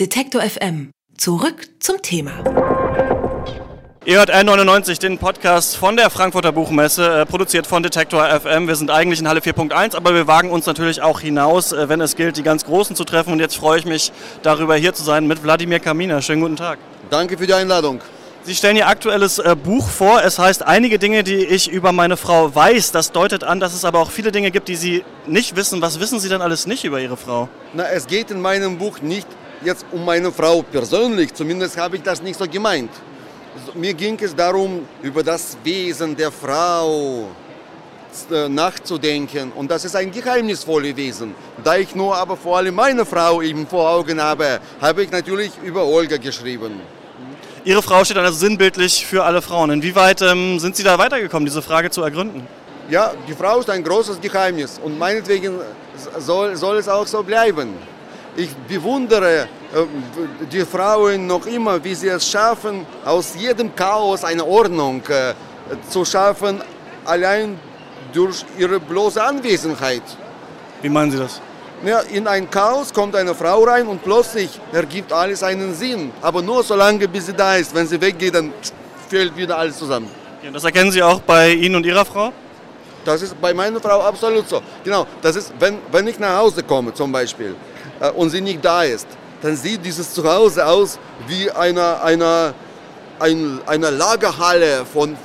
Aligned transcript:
Detektor 0.00 0.40
FM. 0.40 0.90
Zurück 1.18 1.68
zum 1.78 2.00
Thema. 2.00 2.32
Ihr 4.06 4.16
hört 4.16 4.32
N99, 4.32 4.98
den 4.98 5.18
Podcast 5.18 5.76
von 5.76 5.98
der 5.98 6.08
Frankfurter 6.08 6.50
Buchmesse, 6.50 7.20
äh, 7.20 7.26
produziert 7.26 7.66
von 7.66 7.82
Detektor 7.82 8.24
FM. 8.26 8.68
Wir 8.68 8.76
sind 8.76 8.90
eigentlich 8.90 9.20
in 9.20 9.28
Halle 9.28 9.40
4.1, 9.40 9.94
aber 9.94 10.14
wir 10.14 10.26
wagen 10.26 10.50
uns 10.50 10.64
natürlich 10.64 11.02
auch 11.02 11.20
hinaus, 11.20 11.72
äh, 11.72 11.90
wenn 11.90 12.00
es 12.00 12.16
gilt, 12.16 12.38
die 12.38 12.42
ganz 12.42 12.64
Großen 12.64 12.96
zu 12.96 13.04
treffen. 13.04 13.34
Und 13.34 13.40
jetzt 13.40 13.54
freue 13.54 13.80
ich 13.80 13.84
mich 13.84 14.12
darüber, 14.40 14.76
hier 14.76 14.94
zu 14.94 15.02
sein 15.02 15.26
mit 15.26 15.44
Wladimir 15.44 15.78
Kamina. 15.78 16.22
Schönen 16.22 16.40
guten 16.40 16.56
Tag. 16.56 16.78
Danke 17.10 17.36
für 17.36 17.46
die 17.46 17.52
Einladung. 17.52 18.00
Sie 18.44 18.54
stellen 18.54 18.76
Ihr 18.76 18.88
aktuelles 18.88 19.38
äh, 19.40 19.54
Buch 19.54 19.90
vor. 19.90 20.22
Es 20.24 20.38
heißt 20.38 20.62
Einige 20.62 20.98
Dinge, 20.98 21.22
die 21.22 21.44
ich 21.44 21.68
über 21.70 21.92
meine 21.92 22.16
Frau 22.16 22.54
weiß. 22.54 22.92
Das 22.92 23.12
deutet 23.12 23.44
an, 23.44 23.60
dass 23.60 23.74
es 23.74 23.84
aber 23.84 23.98
auch 23.98 24.10
viele 24.10 24.32
Dinge 24.32 24.50
gibt, 24.50 24.68
die 24.68 24.76
Sie 24.76 25.04
nicht 25.26 25.54
wissen. 25.54 25.82
Was 25.82 26.00
wissen 26.00 26.18
Sie 26.18 26.30
denn 26.30 26.40
alles 26.40 26.66
nicht 26.66 26.82
über 26.84 26.98
Ihre 26.98 27.18
Frau? 27.18 27.50
Na, 27.74 27.84
es 27.90 28.06
geht 28.06 28.30
in 28.30 28.40
meinem 28.40 28.78
Buch 28.78 29.02
nicht 29.02 29.28
jetzt 29.64 29.84
um 29.92 30.04
meine 30.04 30.30
Frau 30.32 30.62
persönlich, 30.62 31.34
zumindest 31.34 31.76
habe 31.76 31.96
ich 31.96 32.02
das 32.02 32.22
nicht 32.22 32.38
so 32.38 32.46
gemeint. 32.46 32.90
Mir 33.74 33.94
ging 33.94 34.18
es 34.20 34.34
darum, 34.34 34.86
über 35.02 35.22
das 35.22 35.56
Wesen 35.62 36.16
der 36.16 36.32
Frau 36.32 37.28
äh, 38.30 38.48
nachzudenken. 38.48 39.52
Und 39.52 39.70
das 39.70 39.84
ist 39.84 39.96
ein 39.96 40.10
geheimnisvolles 40.10 40.96
Wesen. 40.96 41.34
Da 41.62 41.76
ich 41.76 41.94
nur 41.94 42.14
aber 42.16 42.36
vor 42.36 42.58
allem 42.58 42.74
meine 42.74 43.06
Frau 43.06 43.40
eben 43.40 43.66
vor 43.66 43.88
Augen 43.88 44.20
habe, 44.20 44.60
habe 44.80 45.02
ich 45.02 45.10
natürlich 45.10 45.52
über 45.62 45.84
Olga 45.84 46.16
geschrieben. 46.16 46.80
Ihre 47.64 47.82
Frau 47.82 48.04
steht 48.04 48.18
also 48.18 48.36
sinnbildlich 48.36 49.06
für 49.06 49.24
alle 49.24 49.40
Frauen. 49.40 49.70
Inwieweit 49.70 50.20
ähm, 50.20 50.58
sind 50.58 50.76
Sie 50.76 50.82
da 50.82 50.98
weitergekommen, 50.98 51.46
diese 51.46 51.62
Frage 51.62 51.90
zu 51.90 52.02
ergründen? 52.02 52.46
Ja, 52.90 53.12
die 53.28 53.34
Frau 53.34 53.60
ist 53.60 53.70
ein 53.70 53.82
großes 53.82 54.20
Geheimnis 54.20 54.80
und 54.82 54.98
meinetwegen 54.98 55.60
soll, 56.18 56.56
soll 56.56 56.78
es 56.78 56.88
auch 56.88 57.06
so 57.06 57.22
bleiben. 57.22 57.70
Ich 58.34 58.54
bewundere 58.66 59.42
äh, 59.42 59.46
die 60.50 60.64
Frauen 60.64 61.26
noch 61.26 61.44
immer, 61.46 61.82
wie 61.84 61.94
sie 61.94 62.08
es 62.08 62.26
schaffen, 62.26 62.86
aus 63.04 63.34
jedem 63.36 63.74
Chaos 63.76 64.24
eine 64.24 64.44
Ordnung 64.44 65.02
äh, 65.08 65.34
zu 65.90 66.04
schaffen, 66.04 66.62
allein 67.04 67.58
durch 68.12 68.44
ihre 68.58 68.80
bloße 68.80 69.22
Anwesenheit. 69.22 70.02
Wie 70.80 70.88
meinen 70.88 71.10
Sie 71.10 71.18
das? 71.18 71.40
Ja, 71.84 72.00
in 72.00 72.26
ein 72.26 72.48
Chaos 72.48 72.92
kommt 72.92 73.14
eine 73.16 73.34
Frau 73.34 73.64
rein 73.64 73.86
und 73.86 74.02
plötzlich 74.02 74.60
ergibt 74.72 75.12
alles 75.12 75.42
einen 75.42 75.74
Sinn. 75.74 76.12
Aber 76.22 76.40
nur 76.40 76.62
so 76.62 76.74
lange, 76.74 77.08
bis 77.08 77.26
sie 77.26 77.34
da 77.34 77.56
ist. 77.56 77.74
Wenn 77.74 77.86
sie 77.86 78.00
weggeht, 78.00 78.34
dann 78.34 78.52
fällt 79.08 79.36
wieder 79.36 79.58
alles 79.58 79.78
zusammen. 79.78 80.08
Ja, 80.42 80.50
das 80.50 80.64
erkennen 80.64 80.90
Sie 80.90 81.02
auch 81.02 81.20
bei 81.20 81.52
Ihnen 81.52 81.74
und 81.76 81.84
Ihrer 81.86 82.04
Frau? 82.04 82.32
Das 83.04 83.20
ist 83.20 83.40
bei 83.40 83.52
meiner 83.52 83.80
Frau 83.80 84.00
absolut 84.00 84.48
so. 84.48 84.62
Genau, 84.84 85.06
das 85.20 85.36
ist, 85.36 85.52
wenn, 85.58 85.78
wenn 85.90 86.06
ich 86.06 86.18
nach 86.18 86.38
Hause 86.38 86.62
komme 86.62 86.94
zum 86.94 87.10
Beispiel 87.10 87.54
und 88.10 88.30
sie 88.30 88.40
nicht 88.40 88.64
da 88.64 88.82
ist, 88.82 89.06
dann 89.42 89.56
sieht 89.56 89.84
dieses 89.84 90.14
Zuhause 90.14 90.66
aus 90.66 90.98
wie 91.26 91.50
eine, 91.50 92.00
eine, 92.02 92.54
ein, 93.18 93.60
eine 93.66 93.90
Lagerhalle 93.90 94.84
von 94.84 95.16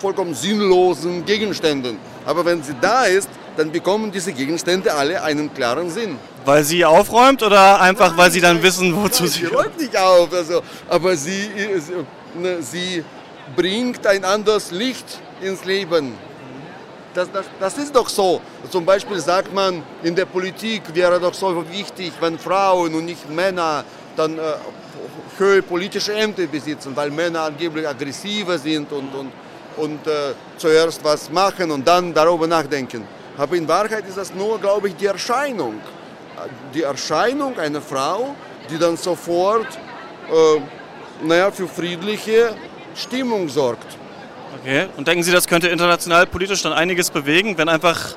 vollkommen 0.00 0.34
sinnlosen 0.34 1.24
Gegenständen. 1.24 1.98
Aber 2.24 2.44
wenn 2.44 2.62
sie 2.62 2.74
da 2.80 3.04
ist, 3.04 3.28
dann 3.56 3.70
bekommen 3.70 4.10
diese 4.10 4.32
Gegenstände 4.32 4.92
alle 4.92 5.22
einen 5.22 5.52
klaren 5.52 5.90
Sinn. 5.90 6.18
Weil 6.44 6.64
sie 6.64 6.84
aufräumt 6.84 7.42
oder 7.42 7.80
einfach, 7.80 8.10
nein, 8.10 8.18
weil 8.18 8.30
sie 8.30 8.40
dann 8.40 8.62
wissen, 8.62 8.94
wozu 8.94 9.24
nein, 9.24 9.32
sie... 9.32 9.38
Sie 9.40 9.46
räumt 9.54 9.78
nicht 9.78 9.96
auf, 9.96 10.32
also, 10.32 10.62
aber 10.88 11.16
sie, 11.16 11.48
ne, 12.34 12.62
sie 12.62 13.04
bringt 13.56 14.06
ein 14.06 14.24
anderes 14.24 14.70
Licht 14.70 15.20
ins 15.40 15.64
Leben. 15.64 16.14
Das, 17.14 17.30
das, 17.30 17.46
das, 17.60 17.78
ist 17.78 17.94
doch 17.94 18.08
so. 18.08 18.40
Zum 18.70 18.84
Beispiel 18.84 19.20
sagt 19.20 19.54
man, 19.54 19.84
in 20.02 20.16
der 20.16 20.24
Politik 20.24 20.82
wäre 20.92 21.20
doch 21.20 21.32
so 21.32 21.64
wichtig, 21.70 22.12
wenn 22.20 22.36
Frauen 22.38 22.92
und 22.92 23.04
nicht 23.04 23.30
Männer 23.30 23.84
dann 24.16 24.36
äh, 24.36 24.42
höhere 25.38 25.62
politische 25.62 26.12
Ämter 26.12 26.46
besitzen, 26.48 26.94
weil 26.96 27.12
Männer 27.12 27.42
angeblich 27.42 27.86
aggressiver 27.86 28.58
sind 28.58 28.90
und, 28.90 29.14
und, 29.14 29.32
und 29.76 30.06
äh, 30.08 30.34
zuerst 30.56 31.04
was 31.04 31.30
machen 31.30 31.70
und 31.70 31.86
dann 31.86 32.12
darüber 32.12 32.48
nachdenken. 32.48 33.06
Aber 33.38 33.54
in 33.54 33.68
Wahrheit 33.68 34.06
ist 34.08 34.16
das 34.16 34.34
nur, 34.34 34.58
glaube 34.58 34.88
ich, 34.88 34.96
die 34.96 35.06
Erscheinung. 35.06 35.80
Die 36.74 36.82
Erscheinung 36.82 37.56
einer 37.58 37.80
Frau, 37.80 38.34
die 38.68 38.78
dann 38.78 38.96
sofort 38.96 39.68
äh, 40.28 40.60
naja, 41.24 41.52
für 41.52 41.68
friedliche 41.68 42.54
Stimmung 42.96 43.48
sorgt. 43.48 43.98
Okay. 44.60 44.86
Und 44.96 45.08
denken 45.08 45.22
Sie, 45.22 45.32
das 45.32 45.46
könnte 45.46 45.68
international 45.68 46.26
politisch 46.26 46.62
dann 46.62 46.72
einiges 46.72 47.10
bewegen, 47.10 47.56
wenn 47.58 47.68
einfach 47.68 48.16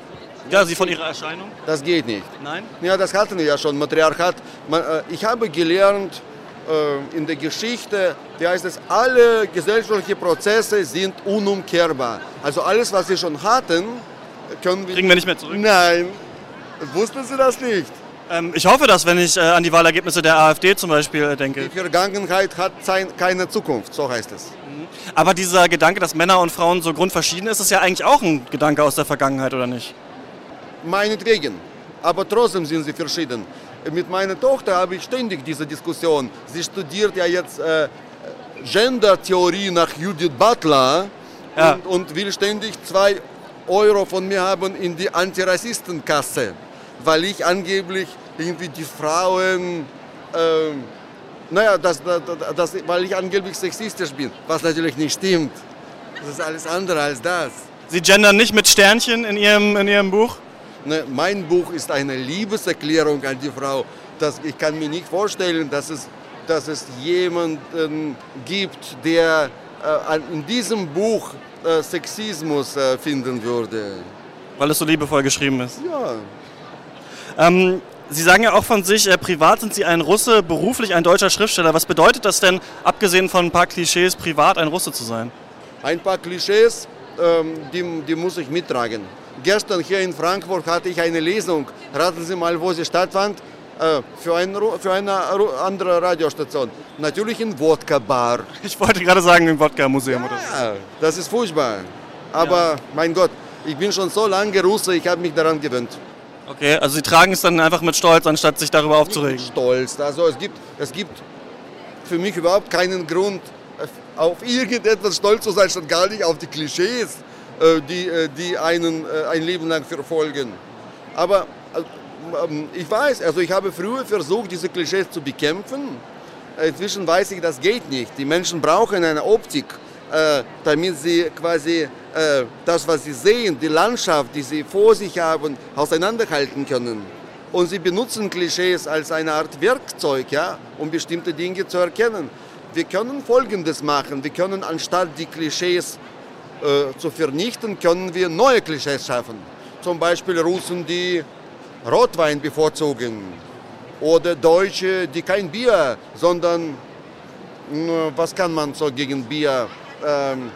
ja, 0.50 0.64
Sie 0.64 0.74
von 0.74 0.88
Ihrer 0.88 1.06
Erscheinung? 1.06 1.50
Das 1.66 1.82
geht 1.82 2.06
nicht. 2.06 2.24
Nein? 2.42 2.64
Ja, 2.80 2.96
das 2.96 3.12
hatten 3.12 3.36
wir 3.36 3.44
ja 3.44 3.58
schon, 3.58 3.76
Matriarchat. 3.76 4.36
Äh, 4.70 5.02
ich 5.10 5.24
habe 5.24 5.50
gelernt 5.50 6.22
äh, 6.68 7.16
in 7.16 7.26
der 7.26 7.36
Geschichte, 7.36 8.16
wie 8.38 8.46
heißt 8.46 8.64
es, 8.64 8.80
alle 8.88 9.46
gesellschaftlichen 9.48 10.18
Prozesse 10.18 10.84
sind 10.84 11.14
unumkehrbar. 11.24 12.20
Also 12.42 12.62
alles, 12.62 12.92
was 12.92 13.08
wir 13.08 13.16
schon 13.16 13.42
hatten, 13.42 13.84
können 14.62 14.86
wir... 14.86 14.94
Kriegen 14.94 15.08
wir 15.08 15.16
nicht 15.16 15.26
mehr 15.26 15.36
zurück? 15.36 15.56
Nein. 15.58 16.08
Wussten 16.94 17.24
Sie 17.24 17.36
das 17.36 17.60
nicht? 17.60 17.92
Ähm, 18.30 18.52
ich 18.54 18.66
hoffe 18.66 18.86
das, 18.86 19.04
wenn 19.04 19.18
ich 19.18 19.36
äh, 19.36 19.40
an 19.40 19.62
die 19.62 19.72
Wahlergebnisse 19.72 20.22
der 20.22 20.38
AfD 20.38 20.76
zum 20.76 20.90
Beispiel 20.90 21.24
äh, 21.24 21.36
denke. 21.36 21.68
Die 21.68 21.78
Vergangenheit 21.78 22.56
hat 22.56 22.72
keine 23.16 23.48
Zukunft, 23.48 23.94
so 23.94 24.08
heißt 24.08 24.32
es. 24.32 24.52
Aber 25.14 25.34
dieser 25.34 25.68
Gedanke, 25.68 26.00
dass 26.00 26.14
Männer 26.14 26.40
und 26.40 26.50
Frauen 26.52 26.82
so 26.82 26.92
grundverschieden 26.92 27.48
ist, 27.48 27.60
ist 27.60 27.70
ja 27.70 27.80
eigentlich 27.80 28.04
auch 28.04 28.22
ein 28.22 28.46
Gedanke 28.50 28.82
aus 28.82 28.94
der 28.94 29.04
Vergangenheit, 29.04 29.54
oder 29.54 29.66
nicht? 29.66 29.94
Meinetwegen. 30.84 31.54
Aber 32.02 32.28
trotzdem 32.28 32.64
sind 32.66 32.84
sie 32.84 32.92
verschieden. 32.92 33.44
Mit 33.92 34.08
meiner 34.10 34.38
Tochter 34.38 34.76
habe 34.76 34.96
ich 34.96 35.02
ständig 35.02 35.44
diese 35.44 35.66
Diskussion. 35.66 36.30
Sie 36.46 36.62
studiert 36.62 37.16
ja 37.16 37.26
jetzt 37.26 37.58
äh, 37.58 37.88
Gender-Theorie 38.64 39.70
nach 39.70 39.90
Judith 39.96 40.30
Butler 40.38 41.06
Ja. 41.56 41.72
und, 41.72 41.86
und 41.86 42.14
will 42.14 42.30
ständig 42.32 42.72
zwei 42.84 43.20
Euro 43.66 44.04
von 44.04 44.26
mir 44.26 44.40
haben 44.40 44.76
in 44.76 44.96
die 44.96 45.12
Antirassistenkasse, 45.12 46.54
weil 47.04 47.24
ich 47.24 47.44
angeblich 47.44 48.08
irgendwie 48.38 48.68
die 48.68 48.84
Frauen, 48.84 49.84
ähm, 50.36 50.84
naja, 51.50 51.78
das, 51.78 52.02
das, 52.02 52.22
das, 52.54 52.74
weil 52.86 53.04
ich 53.04 53.16
angeblich 53.16 53.56
sexistisch 53.56 54.10
bin, 54.10 54.30
was 54.46 54.62
natürlich 54.62 54.96
nicht 54.96 55.14
stimmt. 55.14 55.52
Das 56.20 56.28
ist 56.28 56.40
alles 56.40 56.66
andere 56.66 57.00
als 57.00 57.20
das. 57.22 57.52
Sie 57.88 58.02
gendern 58.02 58.36
nicht 58.36 58.54
mit 58.54 58.66
Sternchen 58.66 59.24
in 59.24 59.36
Ihrem, 59.36 59.76
in 59.76 59.88
Ihrem 59.88 60.10
Buch? 60.10 60.36
Ne, 60.84 61.04
mein 61.08 61.46
Buch 61.46 61.72
ist 61.72 61.90
eine 61.90 62.16
Liebeserklärung 62.16 63.24
an 63.24 63.38
die 63.40 63.50
Frau. 63.50 63.84
Das, 64.18 64.40
ich 64.42 64.56
kann 64.58 64.78
mir 64.78 64.88
nicht 64.88 65.08
vorstellen, 65.08 65.70
dass 65.70 65.90
es, 65.90 66.08
dass 66.46 66.68
es 66.68 66.86
jemanden 67.02 68.16
gibt, 68.44 68.96
der 69.04 69.50
äh, 69.82 70.16
in 70.32 70.44
diesem 70.44 70.86
Buch 70.88 71.34
äh, 71.64 71.82
Sexismus 71.82 72.76
äh, 72.76 72.98
finden 72.98 73.42
würde. 73.42 73.94
Weil 74.58 74.70
es 74.70 74.78
so 74.78 74.84
liebevoll 74.84 75.22
geschrieben 75.22 75.60
ist. 75.60 75.80
Ja, 75.84 76.14
Ähm, 77.36 77.82
Sie 78.10 78.22
sagen 78.22 78.42
ja 78.42 78.54
auch 78.54 78.64
von 78.64 78.84
sich, 78.84 79.06
äh, 79.06 79.18
privat 79.18 79.60
sind 79.60 79.74
Sie 79.74 79.84
ein 79.84 80.00
Russe, 80.00 80.42
beruflich 80.42 80.94
ein 80.94 81.04
deutscher 81.04 81.28
Schriftsteller. 81.28 81.74
Was 81.74 81.84
bedeutet 81.84 82.24
das 82.24 82.40
denn, 82.40 82.58
abgesehen 82.82 83.28
von 83.28 83.46
ein 83.46 83.50
paar 83.50 83.66
Klischees, 83.66 84.16
privat 84.16 84.56
ein 84.56 84.68
Russe 84.68 84.92
zu 84.92 85.04
sein? 85.04 85.30
ein 85.82 86.00
paar 86.00 86.18
Klischees, 86.18 86.88
ähm, 87.20 87.54
die, 87.72 88.02
die 88.06 88.14
muss 88.14 88.38
ich 88.38 88.48
mittragen. 88.48 89.02
Gestern 89.42 89.80
hier 89.80 90.00
in 90.00 90.12
Frankfurt 90.12 90.66
hatte 90.66 90.88
ich 90.88 91.00
eine 91.00 91.20
Lesung. 91.20 91.66
Raten 91.94 92.24
Sie 92.24 92.34
mal, 92.34 92.60
wo 92.60 92.72
sie 92.72 92.84
stattfand? 92.84 93.38
Äh, 93.78 94.02
für, 94.18 94.34
ein, 94.34 94.56
für 94.80 94.92
eine 94.92 95.12
andere 95.64 96.02
Radiostation. 96.02 96.68
Natürlich 96.98 97.40
in 97.40 97.56
Wodka-Bar. 97.58 98.40
Ich 98.62 98.78
wollte 98.80 99.00
gerade 99.00 99.22
sagen, 99.22 99.46
im 99.46 99.58
Wodka-Museum. 99.58 100.24
Ja, 100.24 100.72
das 101.00 101.16
ist 101.16 101.28
furchtbar. 101.28 101.78
Aber 102.32 102.76
mein 102.94 103.14
Gott, 103.14 103.30
ich 103.64 103.76
bin 103.76 103.92
schon 103.92 104.10
so 104.10 104.26
lange 104.26 104.60
Russe, 104.60 104.96
ich 104.96 105.06
habe 105.06 105.20
mich 105.20 105.32
daran 105.32 105.60
gewöhnt. 105.60 105.90
Okay, 106.50 106.76
also 106.76 106.96
Sie 106.96 107.02
tragen 107.02 107.32
es 107.32 107.42
dann 107.42 107.60
einfach 107.60 107.82
mit 107.82 107.94
Stolz, 107.94 108.26
anstatt 108.26 108.58
sich 108.58 108.70
darüber 108.70 108.96
aufzuregen. 108.98 109.38
Stolz. 109.38 110.00
Also 110.00 110.26
es 110.28 110.38
gibt, 110.38 110.56
es 110.78 110.90
gibt 110.90 111.22
für 112.04 112.18
mich 112.18 112.36
überhaupt 112.36 112.70
keinen 112.70 113.06
Grund, 113.06 113.42
äh, 113.78 113.86
auf 114.18 114.42
irgendetwas 114.42 115.16
stolz 115.16 115.44
zu 115.44 115.50
sein, 115.50 115.68
statt 115.68 115.88
gar 115.88 116.08
nicht 116.08 116.24
auf 116.24 116.38
die 116.38 116.46
Klischees, 116.46 117.18
äh, 117.60 117.80
die, 117.86 118.08
äh, 118.08 118.28
die 118.36 118.56
einen 118.56 119.04
ein 119.30 119.42
Leben 119.42 119.68
lang 119.68 119.84
verfolgen. 119.84 120.52
Aber 121.14 121.46
äh, 121.74 122.44
ähm, 122.44 122.68
ich 122.72 122.90
weiß, 122.90 123.22
also 123.22 123.40
ich 123.40 123.50
habe 123.50 123.70
früher 123.70 124.04
versucht, 124.06 124.50
diese 124.50 124.68
Klischees 124.68 125.10
zu 125.10 125.20
bekämpfen. 125.20 125.96
Inzwischen 126.64 127.06
weiß 127.06 127.30
ich, 127.32 127.40
das 127.40 127.60
geht 127.60 127.88
nicht. 127.90 128.10
Die 128.18 128.24
Menschen 128.24 128.60
brauchen 128.60 129.04
eine 129.04 129.22
Optik, 129.22 129.66
damit 130.64 130.98
sie 130.98 131.30
quasi 131.34 131.82
äh, 132.14 132.44
das, 132.64 132.86
was 132.88 133.04
sie 133.04 133.12
sehen, 133.12 133.58
die 133.60 133.68
Landschaft, 133.68 134.34
die 134.34 134.42
sie 134.42 134.64
vor 134.64 134.94
sich 134.94 135.18
haben, 135.18 135.56
auseinanderhalten 135.76 136.64
können. 136.66 137.04
Und 137.52 137.68
sie 137.68 137.78
benutzen 137.78 138.28
Klischees 138.28 138.86
als 138.86 139.10
eine 139.12 139.32
Art 139.32 139.60
Werkzeug, 139.60 140.30
ja, 140.30 140.58
um 140.78 140.90
bestimmte 140.90 141.32
Dinge 141.32 141.66
zu 141.66 141.78
erkennen. 141.78 142.30
Wir 142.74 142.84
können 142.84 143.22
Folgendes 143.22 143.82
machen. 143.82 144.22
Wir 144.22 144.30
können 144.30 144.62
anstatt 144.62 145.08
die 145.18 145.26
Klischees 145.26 145.98
äh, 146.62 146.96
zu 146.98 147.10
vernichten, 147.10 147.78
können 147.78 148.14
wir 148.14 148.28
neue 148.28 148.60
Klischees 148.60 149.06
schaffen. 149.06 149.36
Zum 149.80 149.98
Beispiel 149.98 150.38
Russen, 150.40 150.84
die 150.84 151.24
Rotwein 151.86 152.40
bevorzugen. 152.40 153.22
oder 154.00 154.34
Deutsche, 154.34 155.08
die 155.08 155.22
kein 155.22 155.50
Bier, 155.50 155.96
sondern 156.14 156.74
was 158.16 158.34
kann 158.34 158.52
man 158.52 158.72
so 158.74 158.90
gegen 158.90 159.24
Bier? 159.24 159.68
Ähm, 160.04 160.50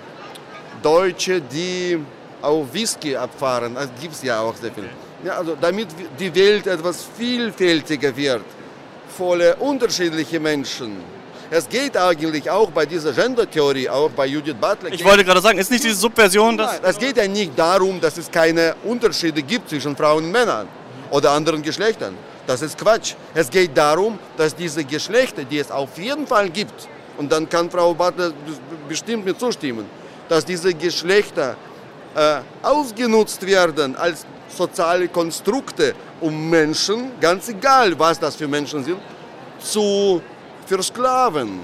Deutsche, 0.82 1.40
die 1.40 1.98
auf 2.40 2.72
Whisky 2.72 3.16
abfahren, 3.16 3.74
das 3.74 3.88
gibt 4.00 4.14
es 4.14 4.22
ja 4.22 4.40
auch 4.40 4.54
sehr 4.56 4.72
viel. 4.72 4.88
Ja, 5.24 5.38
also 5.38 5.56
damit 5.60 5.88
die 6.18 6.34
Welt 6.34 6.66
etwas 6.66 7.06
vielfältiger 7.16 8.16
wird, 8.16 8.42
voller 9.16 9.60
unterschiedliche 9.60 10.40
Menschen. 10.40 10.96
Es 11.50 11.68
geht 11.68 11.96
eigentlich 11.96 12.50
auch 12.50 12.70
bei 12.70 12.86
dieser 12.86 13.12
Gender-Theorie, 13.12 13.88
auch 13.88 14.10
bei 14.10 14.26
Judith 14.26 14.56
Butler. 14.58 14.90
Ich 14.90 15.04
wollte 15.04 15.22
gerade 15.22 15.40
sagen, 15.40 15.58
ist 15.58 15.70
nicht 15.70 15.84
diese 15.84 15.96
Subversion 15.96 16.56
das? 16.56 16.80
Nein, 16.80 16.80
es 16.84 16.98
geht 16.98 17.16
ja 17.18 17.28
nicht 17.28 17.56
darum, 17.56 18.00
dass 18.00 18.16
es 18.16 18.30
keine 18.30 18.74
Unterschiede 18.84 19.42
gibt 19.42 19.68
zwischen 19.68 19.94
Frauen 19.94 20.24
und 20.24 20.32
Männern 20.32 20.66
oder 21.10 21.30
anderen 21.32 21.62
Geschlechtern. 21.62 22.16
Das 22.46 22.62
ist 22.62 22.78
Quatsch. 22.78 23.14
Es 23.34 23.50
geht 23.50 23.76
darum, 23.76 24.18
dass 24.36 24.56
diese 24.56 24.82
Geschlechter, 24.82 25.44
die 25.44 25.58
es 25.58 25.70
auf 25.70 25.98
jeden 25.98 26.26
Fall 26.26 26.48
gibt, 26.48 26.88
und 27.18 27.30
dann 27.30 27.48
kann 27.48 27.70
Frau 27.70 27.94
Butler 27.94 28.32
bestimmt 28.88 29.24
mir 29.24 29.36
zustimmen, 29.36 29.86
dass 30.28 30.44
diese 30.44 30.72
Geschlechter 30.74 31.56
äh, 32.14 32.40
ausgenutzt 32.62 33.44
werden 33.46 33.96
als 33.96 34.26
soziale 34.48 35.08
Konstrukte, 35.08 35.94
um 36.20 36.50
Menschen, 36.50 37.12
ganz 37.20 37.48
egal 37.48 37.98
was 37.98 38.18
das 38.18 38.36
für 38.36 38.48
Menschen 38.48 38.84
sind, 38.84 38.98
zu 39.58 40.20
versklaven. 40.66 41.60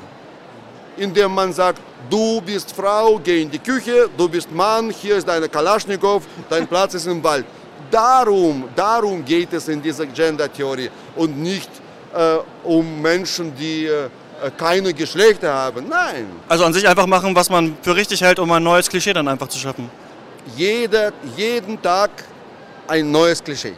Indem 0.97 1.33
man 1.33 1.53
sagt, 1.53 1.81
du 2.11 2.41
bist 2.41 2.73
Frau, 2.73 3.21
geh 3.23 3.43
in 3.43 3.51
die 3.51 3.59
Küche, 3.59 4.09
du 4.17 4.29
bist 4.29 4.51
Mann, 4.51 4.91
hier 4.91 5.17
ist 5.17 5.29
deine 5.29 5.49
Kalaschnikow, 5.49 6.23
dein 6.49 6.67
Platz 6.67 6.95
ist 6.95 7.07
im 7.07 7.23
Wald. 7.23 7.45
Darum, 7.91 8.69
darum 8.75 9.25
geht 9.25 9.53
es 9.53 9.69
in 9.69 9.81
dieser 9.81 10.07
Gender-Theorie 10.07 10.91
und 11.17 11.39
nicht 11.39 11.71
äh, 12.15 12.39
um 12.65 13.01
Menschen, 13.01 13.55
die 13.55 13.87
äh, 13.87 14.09
keine 14.57 14.95
Geschlechter 14.95 15.53
haben. 15.53 15.89
Nein. 15.89 16.27
Also 16.49 16.65
an 16.65 16.73
sich 16.73 16.89
einfach 16.89 17.07
machen, 17.07 17.35
was 17.35 17.51
man 17.51 17.77
für 17.83 17.95
richtig 17.95 18.21
hält, 18.21 18.39
um 18.39 18.51
ein 18.53 18.63
neues 18.63 18.89
Klischee 18.89 19.13
dann 19.13 19.29
einfach 19.29 19.49
zu 19.49 19.59
schaffen. 19.59 19.91
Jeder, 20.57 21.13
jeden 21.37 21.81
Tag 21.83 22.11
ein 22.87 23.11
neues 23.11 23.43
Klischee. 23.43 23.75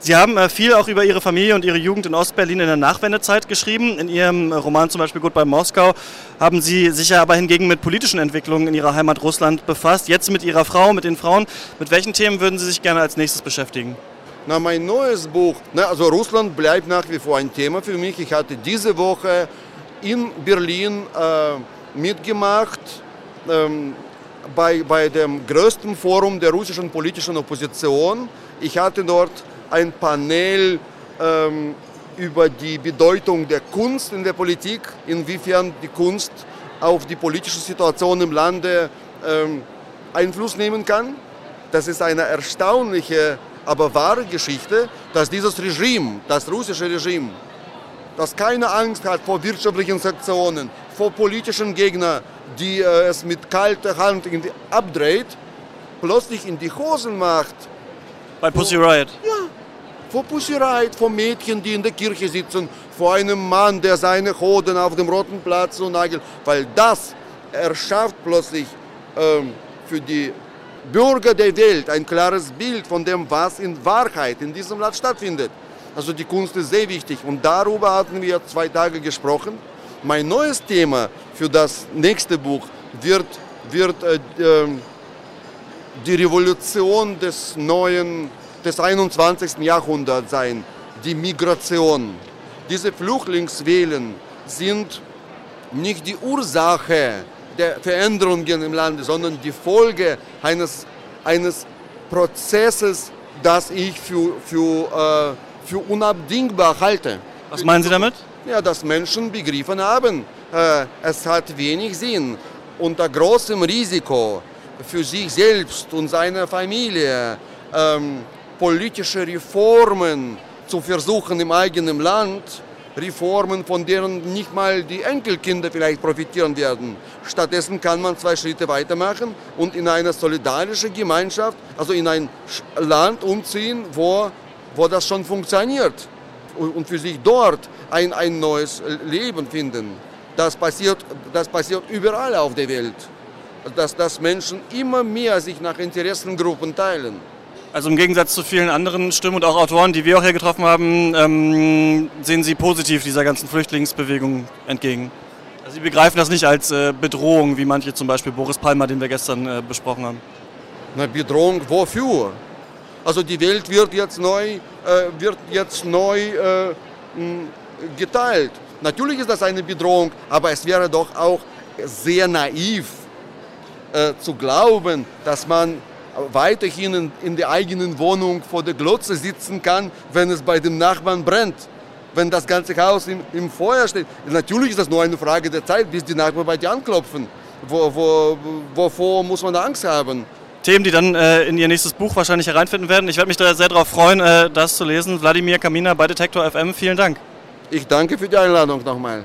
Sie 0.00 0.14
haben 0.14 0.36
äh, 0.36 0.48
viel 0.48 0.74
auch 0.74 0.88
über 0.88 1.04
Ihre 1.04 1.20
Familie 1.20 1.54
und 1.54 1.64
Ihre 1.64 1.78
Jugend 1.78 2.06
in 2.06 2.14
Ostberlin 2.14 2.60
in 2.60 2.66
der 2.66 2.76
Nachwendezeit 2.76 3.48
geschrieben. 3.48 3.98
In 3.98 4.08
Ihrem 4.08 4.52
Roman 4.52 4.90
zum 4.90 4.98
Beispiel 4.98 5.20
Gut 5.20 5.34
bei 5.34 5.44
Moskau 5.44 5.94
haben 6.38 6.60
Sie 6.60 6.90
sich 6.90 7.08
ja 7.10 7.22
aber 7.22 7.34
hingegen 7.34 7.66
mit 7.66 7.80
politischen 7.80 8.18
Entwicklungen 8.18 8.68
in 8.68 8.74
Ihrer 8.74 8.94
Heimat 8.94 9.22
Russland 9.22 9.66
befasst. 9.66 10.08
Jetzt 10.08 10.30
mit 10.30 10.42
Ihrer 10.42 10.64
Frau, 10.64 10.92
mit 10.92 11.04
den 11.04 11.16
Frauen. 11.16 11.46
Mit 11.78 11.90
welchen 11.90 12.12
Themen 12.12 12.40
würden 12.40 12.58
Sie 12.58 12.66
sich 12.66 12.82
gerne 12.82 13.00
als 13.00 13.16
nächstes 13.16 13.42
beschäftigen? 13.42 13.96
Na, 14.46 14.58
mein 14.58 14.84
neues 14.84 15.26
Buch, 15.26 15.56
na, 15.72 15.84
also 15.84 16.08
Russland 16.08 16.54
bleibt 16.54 16.86
nach 16.86 17.08
wie 17.08 17.18
vor 17.18 17.38
ein 17.38 17.52
Thema 17.52 17.80
für 17.80 17.96
mich. 17.96 18.18
Ich 18.18 18.32
hatte 18.32 18.56
diese 18.56 18.96
Woche 18.96 19.48
in 20.02 20.30
Berlin 20.44 21.06
äh, 21.18 21.98
mitgemacht. 21.98 22.80
Ähm, 23.48 23.94
bei, 24.54 24.82
bei 24.82 25.08
dem 25.08 25.46
größten 25.46 25.96
Forum 25.96 26.38
der 26.38 26.50
russischen 26.50 26.90
politischen 26.90 27.36
Opposition. 27.36 28.28
Ich 28.60 28.76
hatte 28.76 29.04
dort 29.04 29.32
ein 29.70 29.92
Panel 29.92 30.78
ähm, 31.20 31.74
über 32.16 32.48
die 32.48 32.78
Bedeutung 32.78 33.46
der 33.48 33.60
Kunst 33.60 34.12
in 34.12 34.22
der 34.22 34.32
Politik, 34.32 34.80
inwiefern 35.06 35.72
die 35.82 35.88
Kunst 35.88 36.32
auf 36.80 37.06
die 37.06 37.16
politische 37.16 37.58
Situation 37.58 38.20
im 38.20 38.32
Lande 38.32 38.90
ähm, 39.26 39.62
Einfluss 40.12 40.56
nehmen 40.56 40.84
kann. 40.84 41.16
Das 41.72 41.88
ist 41.88 42.02
eine 42.02 42.22
erstaunliche, 42.22 43.38
aber 43.66 43.92
wahre 43.94 44.24
Geschichte, 44.24 44.88
dass 45.12 45.28
dieses 45.28 45.60
Regime, 45.60 46.20
das 46.28 46.50
russische 46.50 46.84
Regime, 46.84 47.30
das 48.16 48.34
keine 48.34 48.70
Angst 48.70 49.04
hat 49.04 49.20
vor 49.22 49.42
wirtschaftlichen 49.42 49.98
Sanktionen, 49.98 50.70
vor 50.96 51.10
politischen 51.10 51.74
Gegnern, 51.74 52.22
die 52.58 52.80
äh, 52.80 53.08
es 53.08 53.24
mit 53.24 53.50
kalter 53.50 53.96
Hand 53.96 54.24
abdreht, 54.70 55.26
plötzlich 56.00 56.46
in 56.46 56.58
die 56.58 56.70
Hosen 56.70 57.18
macht. 57.18 57.54
Bei 58.40 58.50
Pussy 58.50 58.76
Riot? 58.76 59.08
Ja, 59.24 59.48
vor 60.10 60.22
Pussy 60.24 60.54
Riot, 60.54 60.94
vor 60.94 61.10
Mädchen, 61.10 61.62
die 61.62 61.74
in 61.74 61.82
der 61.82 61.92
Kirche 61.92 62.28
sitzen, 62.28 62.68
vor 62.96 63.14
einem 63.14 63.48
Mann, 63.48 63.80
der 63.80 63.96
seine 63.96 64.38
Hoden 64.38 64.76
auf 64.76 64.94
dem 64.94 65.08
Roten 65.08 65.40
Platz 65.40 65.78
so 65.78 65.88
nagelt. 65.88 66.22
Weil 66.44 66.66
das 66.74 67.14
erschafft 67.50 68.14
plötzlich 68.24 68.66
ähm, 69.16 69.52
für 69.86 70.00
die 70.00 70.32
Bürger 70.92 71.34
der 71.34 71.56
Welt 71.56 71.88
ein 71.88 72.04
klares 72.04 72.50
Bild 72.50 72.86
von 72.86 73.04
dem, 73.04 73.26
was 73.28 73.58
in 73.58 73.82
Wahrheit 73.84 74.42
in 74.42 74.52
diesem 74.52 74.78
Land 74.78 74.96
stattfindet. 74.96 75.50
Also 75.96 76.12
die 76.12 76.24
Kunst 76.24 76.56
ist 76.56 76.70
sehr 76.70 76.88
wichtig 76.88 77.18
und 77.24 77.44
darüber 77.44 77.94
hatten 77.94 78.20
wir 78.20 78.44
zwei 78.46 78.68
Tage 78.68 79.00
gesprochen. 79.00 79.58
Mein 80.02 80.28
neues 80.28 80.62
Thema 80.64 81.08
für 81.32 81.48
das 81.48 81.86
nächste 81.94 82.36
Buch 82.36 82.66
wird, 83.00 83.26
wird 83.70 84.02
äh, 84.02 84.18
ähm, 84.38 84.82
die 86.04 86.16
Revolution 86.16 87.18
des 87.18 87.56
neuen, 87.56 88.30
des 88.64 88.78
21. 88.78 89.58
Jahrhunderts 89.58 90.30
sein, 90.30 90.64
die 91.04 91.14
Migration. 91.14 92.14
Diese 92.68 92.92
Flüchtlingswellen 92.92 94.14
sind 94.46 95.00
nicht 95.72 96.06
die 96.06 96.16
Ursache 96.16 97.24
der 97.58 97.80
Veränderungen 97.80 98.62
im 98.62 98.72
Lande, 98.72 99.04
sondern 99.04 99.38
die 99.42 99.52
Folge 99.52 100.18
eines, 100.42 100.86
eines 101.24 101.66
Prozesses, 102.10 103.10
das 103.42 103.70
ich 103.70 103.98
für, 103.98 104.34
für, 104.44 105.34
äh, 105.34 105.66
für 105.66 105.78
unabdingbar 105.78 106.78
halte. 106.80 107.18
Was 107.50 107.64
meinen 107.64 107.82
Sie 107.82 107.90
damit? 107.90 108.14
ja, 108.46 108.60
dass 108.60 108.84
Menschen 108.84 109.30
begriffen 109.30 109.80
haben, 109.80 110.24
äh, 110.52 110.86
es 111.02 111.24
hat 111.26 111.56
wenig 111.56 111.96
Sinn, 111.96 112.36
unter 112.78 113.08
großem 113.08 113.62
Risiko 113.62 114.42
für 114.86 115.04
sich 115.04 115.32
selbst 115.32 115.92
und 115.92 116.08
seine 116.08 116.46
Familie 116.46 117.38
ähm, 117.72 118.22
politische 118.58 119.26
Reformen 119.26 120.36
zu 120.66 120.80
versuchen 120.80 121.40
im 121.40 121.52
eigenen 121.52 122.00
Land, 122.00 122.62
Reformen, 122.96 123.64
von 123.64 123.84
denen 123.84 124.32
nicht 124.32 124.54
mal 124.54 124.82
die 124.84 125.02
Enkelkinder 125.02 125.70
vielleicht 125.70 126.00
profitieren 126.00 126.56
werden. 126.56 126.96
Stattdessen 127.24 127.80
kann 127.80 128.00
man 128.00 128.16
zwei 128.16 128.36
Schritte 128.36 128.68
weitermachen 128.68 129.34
und 129.56 129.74
in 129.74 129.88
eine 129.88 130.12
solidarische 130.12 130.90
Gemeinschaft, 130.90 131.56
also 131.76 131.92
in 131.92 132.06
ein 132.06 132.28
Land 132.76 133.24
umziehen, 133.24 133.84
wo, 133.92 134.30
wo 134.74 134.88
das 134.88 135.06
schon 135.06 135.24
funktioniert 135.24 136.08
und 136.56 136.86
für 136.86 136.98
sich 136.98 137.18
dort 137.22 137.68
ein, 137.90 138.12
ein 138.12 138.38
neues 138.38 138.82
Leben 139.04 139.46
finden. 139.46 139.96
Das 140.36 140.56
passiert, 140.56 140.98
das 141.32 141.48
passiert 141.48 141.82
überall 141.88 142.34
auf 142.34 142.54
der 142.54 142.68
Welt, 142.68 142.94
dass, 143.74 143.94
dass 143.94 144.20
Menschen 144.20 144.60
immer 144.72 145.02
mehr 145.02 145.40
sich 145.40 145.60
nach 145.60 145.78
Interessengruppen 145.78 146.74
teilen. 146.74 147.20
Also 147.74 147.88
im 147.88 147.96
Gegensatz 147.96 148.32
zu 148.36 148.44
vielen 148.44 148.68
anderen 148.68 149.10
Stimmen 149.10 149.34
und 149.34 149.44
auch 149.44 149.56
Autoren, 149.56 149.92
die 149.92 150.04
wir 150.04 150.16
auch 150.16 150.22
hier 150.22 150.32
getroffen 150.32 150.64
haben, 150.64 151.12
ähm, 151.16 152.08
sehen 152.22 152.44
Sie 152.44 152.54
positiv 152.54 153.02
dieser 153.02 153.24
ganzen 153.24 153.48
Flüchtlingsbewegung 153.48 154.46
entgegen. 154.68 155.10
Also 155.64 155.74
Sie 155.74 155.80
begreifen 155.80 156.16
das 156.16 156.30
nicht 156.30 156.44
als 156.44 156.70
äh, 156.70 156.92
Bedrohung, 156.92 157.56
wie 157.56 157.64
manche 157.64 157.92
zum 157.92 158.06
Beispiel 158.06 158.30
Boris 158.30 158.58
Palmer, 158.58 158.86
den 158.86 159.00
wir 159.00 159.08
gestern 159.08 159.44
äh, 159.48 159.60
besprochen 159.60 160.04
haben. 160.04 160.20
Na, 160.94 161.08
Bedrohung 161.08 161.62
wofür? 161.68 162.30
Also 163.04 163.24
die 163.24 163.40
Welt 163.40 163.68
wird 163.68 163.92
jetzt 163.92 164.20
neu, 164.20 164.50
äh, 164.50 164.60
wird 165.18 165.38
jetzt 165.50 165.84
neu 165.84 166.20
äh, 166.20 166.74
geteilt. 167.98 168.52
Natürlich 168.82 169.18
ist 169.18 169.28
das 169.28 169.42
eine 169.42 169.64
Bedrohung, 169.64 170.12
aber 170.30 170.52
es 170.52 170.64
wäre 170.64 170.88
doch 170.88 171.12
auch 171.16 171.40
sehr 171.84 172.28
naiv 172.28 172.86
äh, 173.92 174.12
zu 174.20 174.32
glauben, 174.32 175.04
dass 175.24 175.48
man 175.48 175.82
weiterhin 176.32 177.10
in, 177.22 177.36
der 177.36 177.50
eigenen 177.50 177.98
Wohnung 177.98 178.42
vor 178.42 178.62
der 178.62 178.74
Glotze 178.74 179.16
sitzen 179.16 179.62
kann, 179.62 179.90
wenn 180.12 180.30
es 180.30 180.42
bei 180.42 180.60
dem 180.60 180.78
Nachbarn 180.78 181.24
brennt, 181.24 181.54
wenn 182.14 182.30
das 182.30 182.46
ganze 182.46 182.76
Haus 182.76 183.08
im, 183.08 183.20
im 183.32 183.50
Feuer 183.50 183.86
steht. 183.88 184.06
Natürlich 184.26 184.70
ist 184.70 184.78
das 184.78 184.88
nur 184.88 185.02
eine 185.02 185.16
Frage 185.16 185.50
der 185.50 185.64
Zeit, 185.64 185.90
bis 185.90 186.04
die 186.04 186.14
Nachbarn 186.14 186.46
bei 186.46 186.56
dir 186.56 186.70
anklopfen. 186.70 187.26
Wo, 187.66 187.94
wo, 187.94 188.38
wovor 188.74 189.24
muss 189.24 189.42
man 189.42 189.56
Angst 189.56 189.84
haben? 189.84 190.26
Themen, 190.62 190.82
die 190.82 190.90
dann 190.90 191.14
äh, 191.14 191.44
in 191.44 191.58
Ihr 191.58 191.68
nächstes 191.68 191.92
Buch 191.92 192.16
wahrscheinlich 192.16 192.46
hereinfinden 192.46 192.88
werden. 192.88 193.08
Ich 193.08 193.16
werde 193.16 193.28
mich 193.28 193.36
da 193.36 193.54
sehr 193.54 193.68
darauf 193.68 193.88
freuen, 193.88 194.20
äh, 194.20 194.48
das 194.50 194.76
zu 194.76 194.84
lesen. 194.84 195.20
Wladimir 195.20 195.58
Kamina 195.58 195.92
bei 195.94 196.06
Detektor 196.06 196.50
FM, 196.50 196.72
vielen 196.72 196.96
Dank. 196.96 197.18
Ich 197.70 197.86
danke 197.86 198.16
für 198.16 198.28
die 198.28 198.36
Einladung 198.36 198.82
nochmal. 198.82 199.24